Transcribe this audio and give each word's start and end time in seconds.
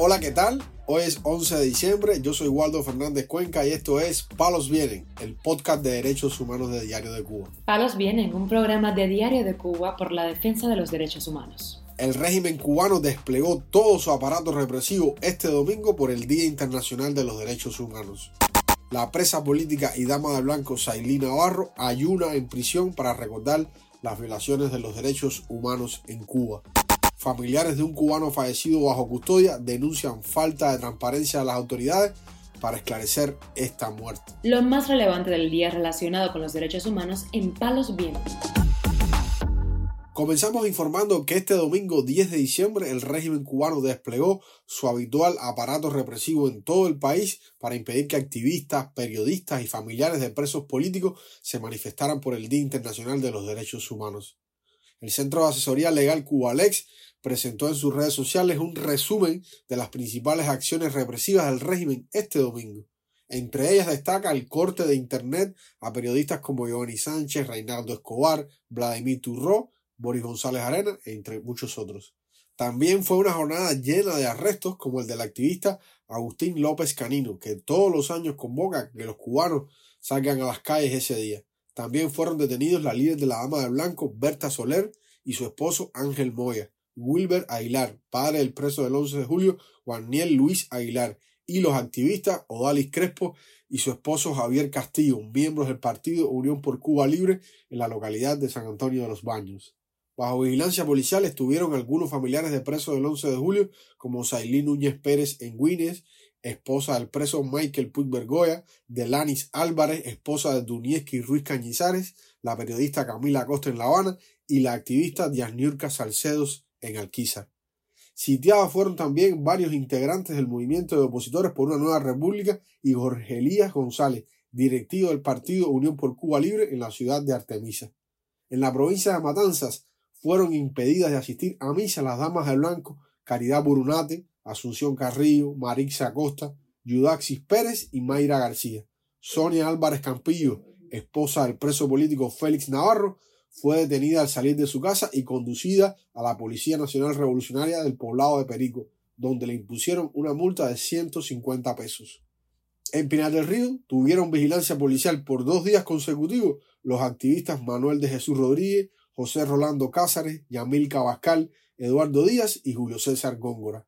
Hola, 0.00 0.20
¿qué 0.20 0.30
tal? 0.30 0.62
Hoy 0.86 1.02
es 1.02 1.18
11 1.24 1.56
de 1.56 1.64
diciembre, 1.64 2.20
yo 2.22 2.32
soy 2.32 2.46
Waldo 2.46 2.84
Fernández 2.84 3.26
Cuenca 3.26 3.66
y 3.66 3.72
esto 3.72 3.98
es 3.98 4.22
Palos 4.22 4.70
Vienen, 4.70 5.08
el 5.20 5.34
podcast 5.34 5.82
de 5.82 5.90
derechos 5.90 6.38
humanos 6.40 6.70
de 6.70 6.82
Diario 6.82 7.12
de 7.12 7.24
Cuba. 7.24 7.48
Palos 7.64 7.96
Vienen, 7.96 8.32
un 8.32 8.48
programa 8.48 8.92
de 8.92 9.08
Diario 9.08 9.42
de 9.42 9.56
Cuba 9.56 9.96
por 9.96 10.12
la 10.12 10.22
defensa 10.22 10.68
de 10.68 10.76
los 10.76 10.92
derechos 10.92 11.26
humanos. 11.26 11.82
El 11.96 12.14
régimen 12.14 12.58
cubano 12.58 13.00
desplegó 13.00 13.60
todo 13.70 13.98
su 13.98 14.12
aparato 14.12 14.52
represivo 14.52 15.16
este 15.20 15.48
domingo 15.48 15.96
por 15.96 16.12
el 16.12 16.28
Día 16.28 16.44
Internacional 16.44 17.12
de 17.12 17.24
los 17.24 17.36
Derechos 17.40 17.80
Humanos. 17.80 18.30
La 18.92 19.10
presa 19.10 19.42
política 19.42 19.94
y 19.96 20.04
dama 20.04 20.32
de 20.34 20.42
blanco 20.42 20.76
Sailí 20.76 21.18
Navarro 21.18 21.72
ayuna 21.76 22.34
en 22.34 22.46
prisión 22.46 22.94
para 22.94 23.14
recordar 23.14 23.66
las 24.02 24.20
violaciones 24.20 24.70
de 24.70 24.78
los 24.78 24.94
derechos 24.94 25.42
humanos 25.48 26.02
en 26.06 26.24
Cuba. 26.24 26.62
Familiares 27.18 27.76
de 27.76 27.82
un 27.82 27.94
cubano 27.94 28.30
fallecido 28.30 28.84
bajo 28.84 29.08
custodia 29.08 29.58
denuncian 29.58 30.22
falta 30.22 30.70
de 30.70 30.78
transparencia 30.78 31.40
de 31.40 31.46
las 31.46 31.56
autoridades 31.56 32.12
para 32.60 32.76
esclarecer 32.76 33.36
esta 33.56 33.90
muerte. 33.90 34.34
Lo 34.44 34.62
más 34.62 34.86
relevante 34.86 35.28
del 35.28 35.50
día 35.50 35.68
relacionado 35.68 36.30
con 36.30 36.42
los 36.42 36.52
derechos 36.52 36.86
humanos 36.86 37.24
en 37.32 37.52
Palos 37.52 37.96
Vientos. 37.96 38.34
Comenzamos 40.12 40.68
informando 40.68 41.26
que 41.26 41.34
este 41.34 41.54
domingo 41.54 42.02
10 42.02 42.30
de 42.30 42.36
diciembre 42.36 42.88
el 42.88 43.00
régimen 43.00 43.42
cubano 43.42 43.80
desplegó 43.80 44.40
su 44.64 44.86
habitual 44.86 45.34
aparato 45.40 45.90
represivo 45.90 46.48
en 46.48 46.62
todo 46.62 46.86
el 46.86 47.00
país 47.00 47.40
para 47.58 47.74
impedir 47.74 48.06
que 48.06 48.14
activistas, 48.14 48.92
periodistas 48.94 49.60
y 49.60 49.66
familiares 49.66 50.20
de 50.20 50.30
presos 50.30 50.66
políticos 50.66 51.20
se 51.42 51.58
manifestaran 51.58 52.20
por 52.20 52.34
el 52.34 52.48
Día 52.48 52.60
Internacional 52.60 53.20
de 53.20 53.32
los 53.32 53.44
Derechos 53.44 53.90
Humanos. 53.90 54.38
El 55.00 55.10
Centro 55.10 55.42
de 55.42 55.50
Asesoría 55.50 55.90
Legal 55.90 56.24
Cubalex 56.24 56.86
presentó 57.20 57.68
en 57.68 57.74
sus 57.74 57.94
redes 57.94 58.14
sociales 58.14 58.58
un 58.58 58.74
resumen 58.74 59.44
de 59.68 59.76
las 59.76 59.90
principales 59.90 60.48
acciones 60.48 60.92
represivas 60.92 61.46
del 61.46 61.60
régimen 61.60 62.08
este 62.12 62.40
domingo. 62.40 62.86
Entre 63.28 63.72
ellas 63.72 63.86
destaca 63.86 64.32
el 64.32 64.48
corte 64.48 64.86
de 64.86 64.94
Internet 64.94 65.54
a 65.80 65.92
periodistas 65.92 66.40
como 66.40 66.66
Giovanni 66.66 66.96
Sánchez, 66.96 67.46
Reinaldo 67.46 67.92
Escobar, 67.92 68.48
Vladimir 68.68 69.20
Turró, 69.20 69.70
Boris 69.96 70.22
González 70.22 70.62
Arena, 70.62 70.98
entre 71.04 71.40
muchos 71.40 71.76
otros. 71.78 72.14
También 72.56 73.04
fue 73.04 73.18
una 73.18 73.32
jornada 73.32 73.72
llena 73.74 74.16
de 74.16 74.26
arrestos 74.26 74.76
como 74.78 75.00
el 75.00 75.06
del 75.06 75.20
activista 75.20 75.78
Agustín 76.08 76.60
López 76.60 76.94
Canino, 76.94 77.38
que 77.38 77.54
todos 77.54 77.92
los 77.92 78.10
años 78.10 78.34
convoca 78.36 78.90
que 78.90 79.04
los 79.04 79.16
cubanos 79.16 79.70
salgan 80.00 80.40
a 80.40 80.46
las 80.46 80.60
calles 80.60 80.92
ese 80.92 81.16
día. 81.16 81.44
También 81.78 82.10
fueron 82.10 82.38
detenidos 82.38 82.82
la 82.82 82.92
líder 82.92 83.18
de 83.18 83.26
la 83.26 83.36
Dama 83.36 83.60
de 83.62 83.68
Blanco, 83.68 84.12
Berta 84.16 84.50
Soler, 84.50 84.90
y 85.22 85.34
su 85.34 85.44
esposo 85.44 85.92
Ángel 85.94 86.32
Moya. 86.32 86.72
Wilber 86.96 87.46
Aguilar, 87.48 88.00
padre 88.10 88.38
del 88.38 88.52
preso 88.52 88.82
del 88.82 88.96
11 88.96 89.18
de 89.18 89.24
julio, 89.24 89.58
Juaniel 89.84 90.34
Luis 90.34 90.66
Aguilar, 90.72 91.20
y 91.46 91.60
los 91.60 91.74
activistas 91.74 92.42
Odalis 92.48 92.90
Crespo 92.90 93.36
y 93.68 93.78
su 93.78 93.92
esposo 93.92 94.34
Javier 94.34 94.72
Castillo, 94.72 95.20
miembros 95.20 95.68
del 95.68 95.78
partido 95.78 96.28
Unión 96.28 96.62
por 96.62 96.80
Cuba 96.80 97.06
Libre 97.06 97.42
en 97.70 97.78
la 97.78 97.86
localidad 97.86 98.36
de 98.36 98.48
San 98.48 98.66
Antonio 98.66 99.02
de 99.02 99.08
los 99.08 99.22
Baños. 99.22 99.76
Bajo 100.16 100.40
vigilancia 100.40 100.84
policial 100.84 101.24
estuvieron 101.24 101.74
algunos 101.74 102.10
familiares 102.10 102.50
de 102.50 102.60
presos 102.60 102.96
del 102.96 103.06
11 103.06 103.30
de 103.30 103.36
julio, 103.36 103.70
como 103.98 104.24
Sailín 104.24 104.64
Núñez 104.64 104.98
Pérez 104.98 105.40
en 105.42 105.56
Guines, 105.56 106.02
esposa 106.42 106.94
del 106.94 107.08
preso 107.08 107.42
Michael 107.42 107.90
Puig 107.90 108.08
Bergoya, 108.08 108.64
Delanis 108.86 109.50
Álvarez, 109.52 110.06
esposa 110.06 110.54
de 110.54 110.62
Dunieski 110.62 111.20
Ruiz 111.20 111.42
Cañizares, 111.42 112.14
la 112.42 112.56
periodista 112.56 113.06
Camila 113.06 113.46
Costa 113.46 113.70
en 113.70 113.78
La 113.78 113.84
Habana 113.84 114.18
y 114.46 114.60
la 114.60 114.72
activista 114.72 115.28
Diasniurka 115.28 115.90
Salcedos 115.90 116.66
en 116.80 116.96
Alquiza. 116.96 117.48
Sitiados 118.14 118.72
fueron 118.72 118.96
también 118.96 119.44
varios 119.44 119.72
integrantes 119.72 120.34
del 120.34 120.48
movimiento 120.48 120.96
de 120.96 121.02
opositores 121.02 121.52
por 121.52 121.68
una 121.68 121.78
nueva 121.78 122.00
república 122.00 122.60
y 122.82 122.94
Jorge 122.94 123.38
Elías 123.38 123.72
González, 123.72 124.24
directivo 124.50 125.10
del 125.10 125.20
partido 125.20 125.68
Unión 125.68 125.96
por 125.96 126.16
Cuba 126.16 126.40
Libre 126.40 126.72
en 126.72 126.80
la 126.80 126.90
ciudad 126.90 127.22
de 127.22 127.32
Artemisa. 127.32 127.92
En 128.50 128.60
la 128.60 128.72
provincia 128.72 129.12
de 129.12 129.20
Matanzas 129.20 129.86
fueron 130.14 130.52
impedidas 130.52 131.10
de 131.10 131.16
asistir 131.16 131.56
a 131.60 131.72
misa 131.72 132.02
las 132.02 132.18
damas 132.18 132.46
de 132.46 132.56
blanco 132.56 132.98
Caridad 133.22 133.62
Burunate, 133.62 134.24
Asunción 134.48 134.96
Carrillo, 134.96 135.54
Marixa 135.54 136.08
Acosta, 136.08 136.54
Yudaxis 136.84 137.40
Pérez 137.40 137.88
y 137.92 138.00
Mayra 138.00 138.38
García. 138.38 138.84
Sonia 139.20 139.68
Álvarez 139.68 140.00
Campillo, 140.00 140.64
esposa 140.90 141.46
del 141.46 141.58
preso 141.58 141.88
político 141.88 142.30
Félix 142.30 142.68
Navarro, 142.68 143.18
fue 143.50 143.78
detenida 143.78 144.20
al 144.20 144.28
salir 144.28 144.56
de 144.56 144.66
su 144.66 144.80
casa 144.80 145.10
y 145.12 145.24
conducida 145.24 145.96
a 146.14 146.22
la 146.22 146.36
Policía 146.36 146.78
Nacional 146.78 147.14
Revolucionaria 147.14 147.82
del 147.82 147.96
poblado 147.96 148.38
de 148.38 148.44
Perico, 148.44 148.88
donde 149.16 149.46
le 149.46 149.54
impusieron 149.54 150.10
una 150.14 150.32
multa 150.32 150.68
de 150.68 150.76
150 150.76 151.74
pesos. 151.74 152.22
En 152.92 153.08
Pinar 153.08 153.32
del 153.32 153.46
Río 153.46 153.78
tuvieron 153.86 154.30
vigilancia 154.30 154.78
policial 154.78 155.24
por 155.24 155.44
dos 155.44 155.64
días 155.64 155.84
consecutivos 155.84 156.56
los 156.82 157.02
activistas 157.02 157.62
Manuel 157.62 158.00
de 158.00 158.08
Jesús 158.08 158.38
Rodríguez, 158.38 158.90
José 159.12 159.44
Rolando 159.44 159.90
Cázares, 159.90 160.42
Yamil 160.48 160.88
Cabascal, 160.88 161.50
Eduardo 161.76 162.24
Díaz 162.24 162.60
y 162.64 162.72
Julio 162.72 162.98
César 162.98 163.36
Góngora. 163.36 163.86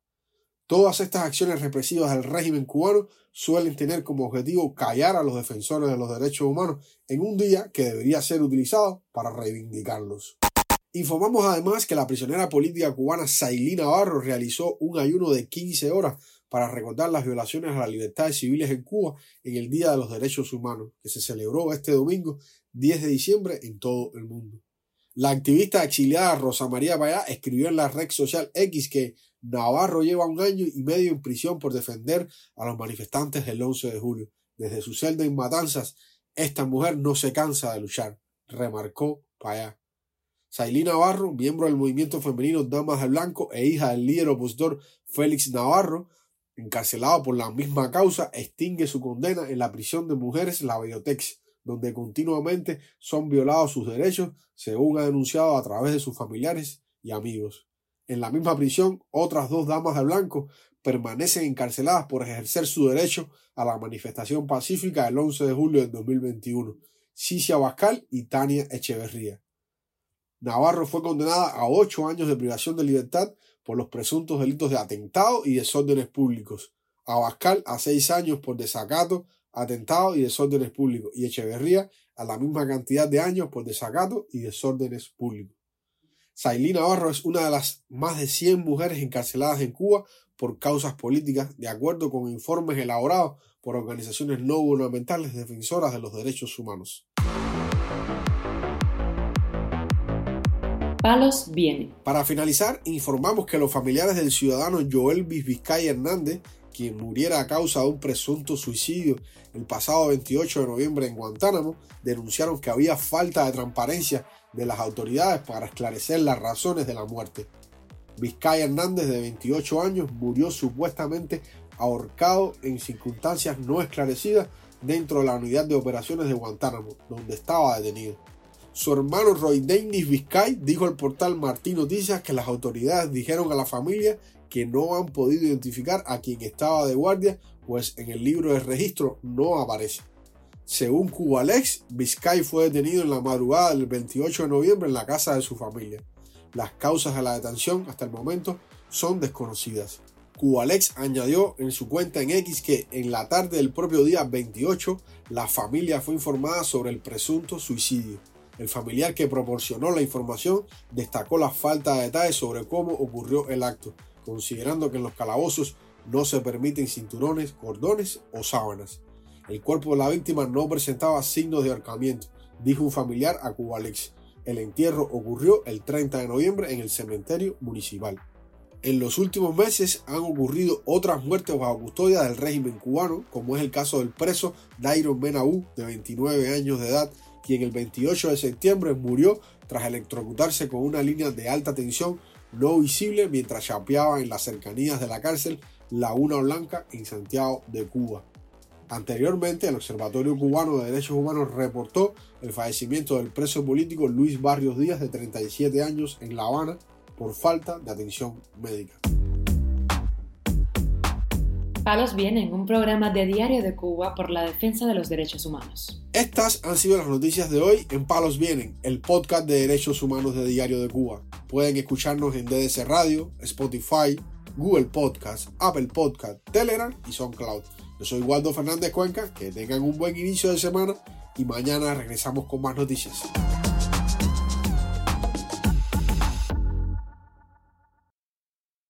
Todas 0.71 1.01
estas 1.01 1.23
acciones 1.23 1.59
represivas 1.59 2.13
del 2.13 2.23
régimen 2.23 2.63
cubano 2.63 3.09
suelen 3.33 3.75
tener 3.75 4.05
como 4.05 4.25
objetivo 4.25 4.73
callar 4.73 5.17
a 5.17 5.21
los 5.21 5.35
defensores 5.35 5.89
de 5.89 5.97
los 5.97 6.17
derechos 6.17 6.47
humanos 6.47 6.97
en 7.09 7.19
un 7.19 7.35
día 7.35 7.69
que 7.73 7.83
debería 7.83 8.21
ser 8.21 8.41
utilizado 8.41 9.03
para 9.11 9.31
reivindicarlos. 9.31 10.37
Informamos 10.93 11.43
además 11.43 11.85
que 11.85 11.93
la 11.93 12.07
prisionera 12.07 12.47
política 12.47 12.95
cubana 12.95 13.27
Sailí 13.27 13.75
Navarro 13.75 14.21
realizó 14.21 14.77
un 14.77 14.97
ayuno 14.97 15.31
de 15.31 15.49
15 15.49 15.91
horas 15.91 16.15
para 16.47 16.71
recordar 16.71 17.09
las 17.09 17.25
violaciones 17.25 17.75
a 17.75 17.79
las 17.79 17.89
libertades 17.89 18.37
civiles 18.37 18.69
en 18.71 18.83
Cuba 18.83 19.15
en 19.43 19.57
el 19.57 19.69
Día 19.69 19.91
de 19.91 19.97
los 19.97 20.09
Derechos 20.09 20.53
Humanos, 20.53 20.93
que 21.03 21.09
se 21.09 21.19
celebró 21.19 21.73
este 21.73 21.91
domingo 21.91 22.39
10 22.71 23.01
de 23.01 23.07
diciembre 23.09 23.59
en 23.63 23.77
todo 23.77 24.13
el 24.15 24.23
mundo. 24.23 24.61
La 25.15 25.31
activista 25.31 25.83
exiliada 25.83 26.35
Rosa 26.35 26.69
María 26.69 26.97
Payá 26.97 27.23
escribió 27.23 27.67
en 27.67 27.75
la 27.75 27.89
red 27.89 28.09
social 28.09 28.49
X 28.53 28.89
que 28.89 29.15
Navarro 29.41 30.03
lleva 30.03 30.25
un 30.25 30.39
año 30.39 30.65
y 30.73 30.83
medio 30.83 31.11
en 31.11 31.21
prisión 31.21 31.59
por 31.59 31.73
defender 31.73 32.27
a 32.55 32.65
los 32.65 32.77
manifestantes 32.77 33.45
del 33.45 33.61
11 33.61 33.91
de 33.91 33.99
julio. 33.99 34.29
Desde 34.57 34.81
su 34.81 34.93
celda 34.93 35.25
en 35.25 35.35
Matanzas, 35.35 35.95
esta 36.35 36.65
mujer 36.65 36.97
no 36.97 37.15
se 37.15 37.33
cansa 37.33 37.73
de 37.73 37.81
luchar, 37.81 38.19
remarcó 38.47 39.23
Payá. 39.37 39.79
Sailí 40.49 40.83
Navarro, 40.83 41.33
miembro 41.33 41.65
del 41.65 41.77
movimiento 41.77 42.21
femenino 42.21 42.63
Damas 42.63 43.01
de 43.01 43.07
Blanco 43.07 43.51
e 43.53 43.65
hija 43.65 43.91
del 43.91 44.05
líder 44.05 44.29
opositor 44.29 44.79
Félix 45.05 45.49
Navarro, 45.51 46.09
encarcelado 46.55 47.23
por 47.23 47.37
la 47.37 47.49
misma 47.51 47.89
causa, 47.89 48.29
extingue 48.33 48.85
su 48.85 48.99
condena 48.99 49.49
en 49.49 49.59
la 49.59 49.71
prisión 49.71 50.07
de 50.07 50.15
mujeres 50.15 50.61
La 50.61 50.79
Biotex 50.79 51.41
donde 51.63 51.93
continuamente 51.93 52.79
son 52.99 53.29
violados 53.29 53.71
sus 53.71 53.87
derechos, 53.87 54.31
según 54.55 54.97
ha 54.99 55.05
denunciado 55.05 55.57
a 55.57 55.63
través 55.63 55.93
de 55.93 55.99
sus 55.99 56.17
familiares 56.17 56.83
y 57.01 57.11
amigos. 57.11 57.67
En 58.07 58.19
la 58.19 58.31
misma 58.31 58.55
prisión, 58.55 59.03
otras 59.11 59.49
dos 59.49 59.67
damas 59.67 59.95
de 59.95 60.03
blanco 60.03 60.47
permanecen 60.81 61.45
encarceladas 61.45 62.07
por 62.07 62.23
ejercer 62.23 62.65
su 62.67 62.89
derecho 62.89 63.29
a 63.55 63.65
la 63.65 63.77
manifestación 63.77 64.47
pacífica 64.47 65.07
el 65.07 65.17
11 65.17 65.45
de 65.45 65.53
julio 65.53 65.81
de 65.81 65.87
2021, 65.87 66.77
Cicia 67.13 67.57
Bascal 67.57 68.05
y 68.09 68.23
Tania 68.23 68.67
Echeverría. 68.71 69.41
Navarro 70.39 70.87
fue 70.87 71.03
condenada 71.03 71.51
a 71.51 71.67
ocho 71.67 72.07
años 72.07 72.27
de 72.27 72.35
privación 72.35 72.75
de 72.75 72.83
libertad 72.83 73.33
por 73.63 73.77
los 73.77 73.89
presuntos 73.89 74.39
delitos 74.39 74.71
de 74.71 74.77
atentado 74.77 75.43
y 75.45 75.53
desórdenes 75.53 76.07
públicos, 76.07 76.73
a 77.05 77.19
Bascal 77.19 77.61
a 77.65 77.77
seis 77.77 78.09
años 78.09 78.39
por 78.39 78.57
desacato 78.57 79.25
atentado 79.53 80.15
y 80.15 80.21
desórdenes 80.21 80.71
públicos, 80.71 81.11
y 81.13 81.25
Echeverría 81.25 81.89
a 82.15 82.23
la 82.23 82.39
misma 82.39 82.67
cantidad 82.67 83.07
de 83.07 83.19
años 83.19 83.49
por 83.49 83.65
desacato 83.65 84.27
y 84.31 84.39
desórdenes 84.39 85.09
públicos. 85.09 85.60
Sailí 86.33 86.73
Navarro 86.73 87.09
es 87.09 87.25
una 87.25 87.43
de 87.43 87.51
las 87.51 87.83
más 87.89 88.17
de 88.17 88.27
100 88.27 88.61
mujeres 88.61 88.99
encarceladas 88.99 89.61
en 89.61 89.71
Cuba 89.71 90.05
por 90.35 90.57
causas 90.59 90.95
políticas, 90.95 91.57
de 91.57 91.67
acuerdo 91.67 92.09
con 92.09 92.29
informes 92.29 92.77
elaborados 92.77 93.33
por 93.61 93.75
organizaciones 93.75 94.39
no 94.39 94.57
gubernamentales 94.57 95.35
defensoras 95.35 95.93
de 95.93 95.99
los 95.99 96.13
derechos 96.13 96.57
humanos. 96.57 97.05
Palos 101.03 101.51
viene. 101.51 101.93
Para 102.03 102.23
finalizar, 102.23 102.79
informamos 102.85 103.45
que 103.45 103.57
los 103.57 103.71
familiares 103.71 104.15
del 104.15 104.31
ciudadano 104.31 104.79
Joel 104.89 105.23
Vizcay 105.23 105.87
Hernández 105.87 106.41
quien 106.71 106.97
muriera 106.97 107.39
a 107.39 107.47
causa 107.47 107.81
de 107.81 107.87
un 107.87 107.99
presunto 107.99 108.57
suicidio 108.57 109.17
el 109.53 109.65
pasado 109.65 110.07
28 110.07 110.61
de 110.61 110.67
noviembre 110.67 111.07
en 111.07 111.15
Guantánamo, 111.15 111.75
denunciaron 112.03 112.59
que 112.59 112.69
había 112.69 112.95
falta 112.97 113.45
de 113.45 113.51
transparencia 113.51 114.25
de 114.53 114.65
las 114.65 114.79
autoridades 114.79 115.41
para 115.41 115.65
esclarecer 115.65 116.21
las 116.21 116.39
razones 116.39 116.87
de 116.87 116.93
la 116.93 117.05
muerte. 117.05 117.47
Vizcaya 118.17 118.65
Hernández, 118.65 119.07
de 119.07 119.21
28 119.21 119.81
años, 119.81 120.11
murió 120.11 120.51
supuestamente 120.51 121.41
ahorcado 121.77 122.53
en 122.61 122.79
circunstancias 122.79 123.59
no 123.59 123.81
esclarecidas 123.81 124.47
dentro 124.81 125.19
de 125.19 125.25
la 125.25 125.35
unidad 125.35 125.65
de 125.65 125.75
operaciones 125.75 126.27
de 126.27 126.33
Guantánamo, 126.33 126.89
donde 127.09 127.33
estaba 127.33 127.79
detenido. 127.79 128.15
Su 128.73 128.93
hermano 128.93 129.33
Roy 129.33 129.59
Dennis 129.59 130.07
Vizcay 130.07 130.55
dijo 130.55 130.85
al 130.85 130.95
portal 130.95 131.35
Martín 131.35 131.75
Noticias 131.75 132.21
que 132.21 132.33
las 132.33 132.47
autoridades 132.47 133.11
dijeron 133.11 133.51
a 133.51 133.55
la 133.55 133.65
familia 133.65 134.17
que 134.51 134.65
no 134.65 134.95
han 134.95 135.07
podido 135.07 135.45
identificar 135.45 136.03
a 136.05 136.19
quien 136.19 136.41
estaba 136.41 136.85
de 136.85 136.93
guardia, 136.93 137.39
pues 137.65 137.97
en 137.97 138.11
el 138.11 138.23
libro 138.23 138.53
de 138.53 138.59
registro 138.59 139.17
no 139.23 139.59
aparece. 139.59 140.01
Según 140.65 141.07
Cubalex, 141.07 141.85
Vizcay 141.89 142.43
fue 142.43 142.65
detenido 142.65 143.01
en 143.01 143.09
la 143.09 143.21
madrugada 143.21 143.69
del 143.69 143.87
28 143.87 144.43
de 144.43 144.49
noviembre 144.49 144.89
en 144.89 144.93
la 144.93 145.05
casa 145.05 145.33
de 145.35 145.41
su 145.41 145.55
familia. 145.55 146.03
Las 146.53 146.73
causas 146.73 147.15
de 147.15 147.21
la 147.21 147.33
detención 147.33 147.85
hasta 147.87 148.05
el 148.05 148.11
momento 148.11 148.59
son 148.89 149.21
desconocidas. 149.21 150.01
Cubalex 150.37 150.97
añadió 150.97 151.55
en 151.57 151.71
su 151.71 151.87
cuenta 151.87 152.21
en 152.21 152.31
X 152.31 152.61
que 152.61 152.87
en 152.91 153.09
la 153.09 153.29
tarde 153.29 153.57
del 153.57 153.71
propio 153.71 154.03
día 154.03 154.23
28 154.25 154.99
la 155.29 155.47
familia 155.47 156.01
fue 156.01 156.13
informada 156.13 156.65
sobre 156.65 156.89
el 156.89 156.99
presunto 156.99 157.57
suicidio. 157.57 158.19
El 158.57 158.67
familiar 158.67 159.13
que 159.13 159.27
proporcionó 159.27 159.91
la 159.91 160.01
información 160.01 160.65
destacó 160.91 161.37
la 161.37 161.51
falta 161.51 161.95
de 161.95 162.03
detalles 162.03 162.35
sobre 162.35 162.67
cómo 162.67 162.91
ocurrió 162.91 163.49
el 163.49 163.63
acto, 163.63 163.93
considerando 164.25 164.91
que 164.91 164.97
en 164.97 165.03
los 165.03 165.13
calabozos 165.13 165.75
no 166.11 166.25
se 166.25 166.41
permiten 166.41 166.87
cinturones, 166.87 167.53
cordones 167.53 168.21
o 168.31 168.43
sábanas. 168.43 169.01
El 169.49 169.61
cuerpo 169.61 169.91
de 169.91 169.97
la 169.97 170.09
víctima 170.09 170.47
no 170.47 170.69
presentaba 170.69 171.21
signos 171.23 171.63
de 171.63 171.71
ahorcamiento, 171.71 172.27
dijo 172.63 172.83
un 172.83 172.91
familiar 172.91 173.39
a 173.43 173.51
Cubalex. 173.51 174.13
El 174.45 174.57
entierro 174.57 175.03
ocurrió 175.03 175.63
el 175.65 175.83
30 175.83 176.19
de 176.19 176.27
noviembre 176.27 176.73
en 176.73 176.79
el 176.79 176.89
cementerio 176.89 177.57
municipal. 177.59 178.19
En 178.83 178.99
los 178.99 179.19
últimos 179.19 179.55
meses 179.55 180.03
han 180.07 180.17
ocurrido 180.17 180.81
otras 180.85 181.23
muertes 181.23 181.57
bajo 181.57 181.79
custodia 181.79 182.23
del 182.23 182.37
régimen 182.37 182.79
cubano, 182.79 183.23
como 183.29 183.55
es 183.55 183.61
el 183.61 183.69
caso 183.69 183.99
del 183.99 184.09
preso 184.09 184.55
Dairon 184.79 185.19
Benabú, 185.19 185.65
de 185.75 185.85
29 185.85 186.55
años 186.55 186.79
de 186.79 186.89
edad, 186.89 187.11
quien 187.43 187.61
el 187.61 187.69
28 187.69 188.29
de 188.29 188.37
septiembre 188.37 188.95
murió 188.95 189.39
tras 189.67 189.85
electrocutarse 189.85 190.67
con 190.67 190.81
una 190.81 191.03
línea 191.03 191.29
de 191.29 191.47
alta 191.47 191.75
tensión 191.75 192.19
no 192.53 192.79
visible 192.79 193.27
mientras 193.29 193.65
chapeaba 193.65 194.19
en 194.19 194.29
las 194.29 194.43
cercanías 194.43 194.99
de 194.99 195.07
la 195.07 195.21
cárcel 195.21 195.59
Laguna 195.89 196.37
Blanca 196.37 196.85
en 196.91 197.05
Santiago 197.05 197.63
de 197.67 197.85
Cuba. 197.85 198.23
Anteriormente, 198.89 199.69
el 199.69 199.75
Observatorio 199.75 200.37
Cubano 200.37 200.77
de 200.77 200.91
Derechos 200.91 201.11
Humanos 201.11 201.51
reportó 201.53 202.13
el 202.41 202.51
fallecimiento 202.51 203.17
del 203.17 203.31
preso 203.31 203.65
político 203.65 204.07
Luis 204.07 204.41
Barrios 204.41 204.77
Díaz, 204.77 204.99
de 204.99 205.07
37 205.07 205.81
años, 205.81 206.17
en 206.19 206.35
La 206.35 206.43
Habana, 206.43 206.77
por 207.17 207.33
falta 207.33 207.79
de 207.79 207.91
atención 207.91 208.41
médica. 208.61 208.93
Palos 211.83 212.15
Vienen, 212.15 212.53
un 212.53 212.67
programa 212.67 213.09
de 213.09 213.25
Diario 213.25 213.63
de 213.63 213.75
Cuba 213.75 214.13
por 214.13 214.29
la 214.29 214.43
defensa 214.43 214.85
de 214.85 214.93
los 214.93 215.09
derechos 215.09 215.47
humanos. 215.47 216.03
Estas 216.13 216.61
han 216.63 216.77
sido 216.77 216.97
las 216.97 217.07
noticias 217.07 217.49
de 217.49 217.59
hoy 217.59 217.87
en 217.89 218.05
Palos 218.05 218.37
Vienen, 218.37 218.77
el 218.83 219.01
podcast 219.01 219.47
de 219.47 219.61
derechos 219.61 220.03
humanos 220.03 220.35
de 220.35 220.45
Diario 220.45 220.79
de 220.79 220.89
Cuba. 220.89 221.23
Pueden 221.47 221.77
escucharnos 221.77 222.35
en 222.35 222.45
DDC 222.45 222.85
Radio, 222.85 223.31
Spotify, 223.39 224.15
Google 224.55 224.85
Podcast, 224.85 225.49
Apple 225.57 225.87
Podcast, 225.87 226.39
Telegram 226.51 226.93
y 227.09 227.13
SoundCloud. 227.13 227.63
Yo 227.99 228.05
soy 228.05 228.21
Waldo 228.21 228.53
Fernández 228.53 228.91
Cuenca, 228.91 229.33
que 229.33 229.51
tengan 229.51 229.81
un 229.81 229.97
buen 229.97 230.15
inicio 230.15 230.51
de 230.51 230.59
semana 230.59 230.93
y 231.35 231.45
mañana 231.45 231.95
regresamos 231.95 232.45
con 232.45 232.61
más 232.61 232.75
noticias. 232.75 233.23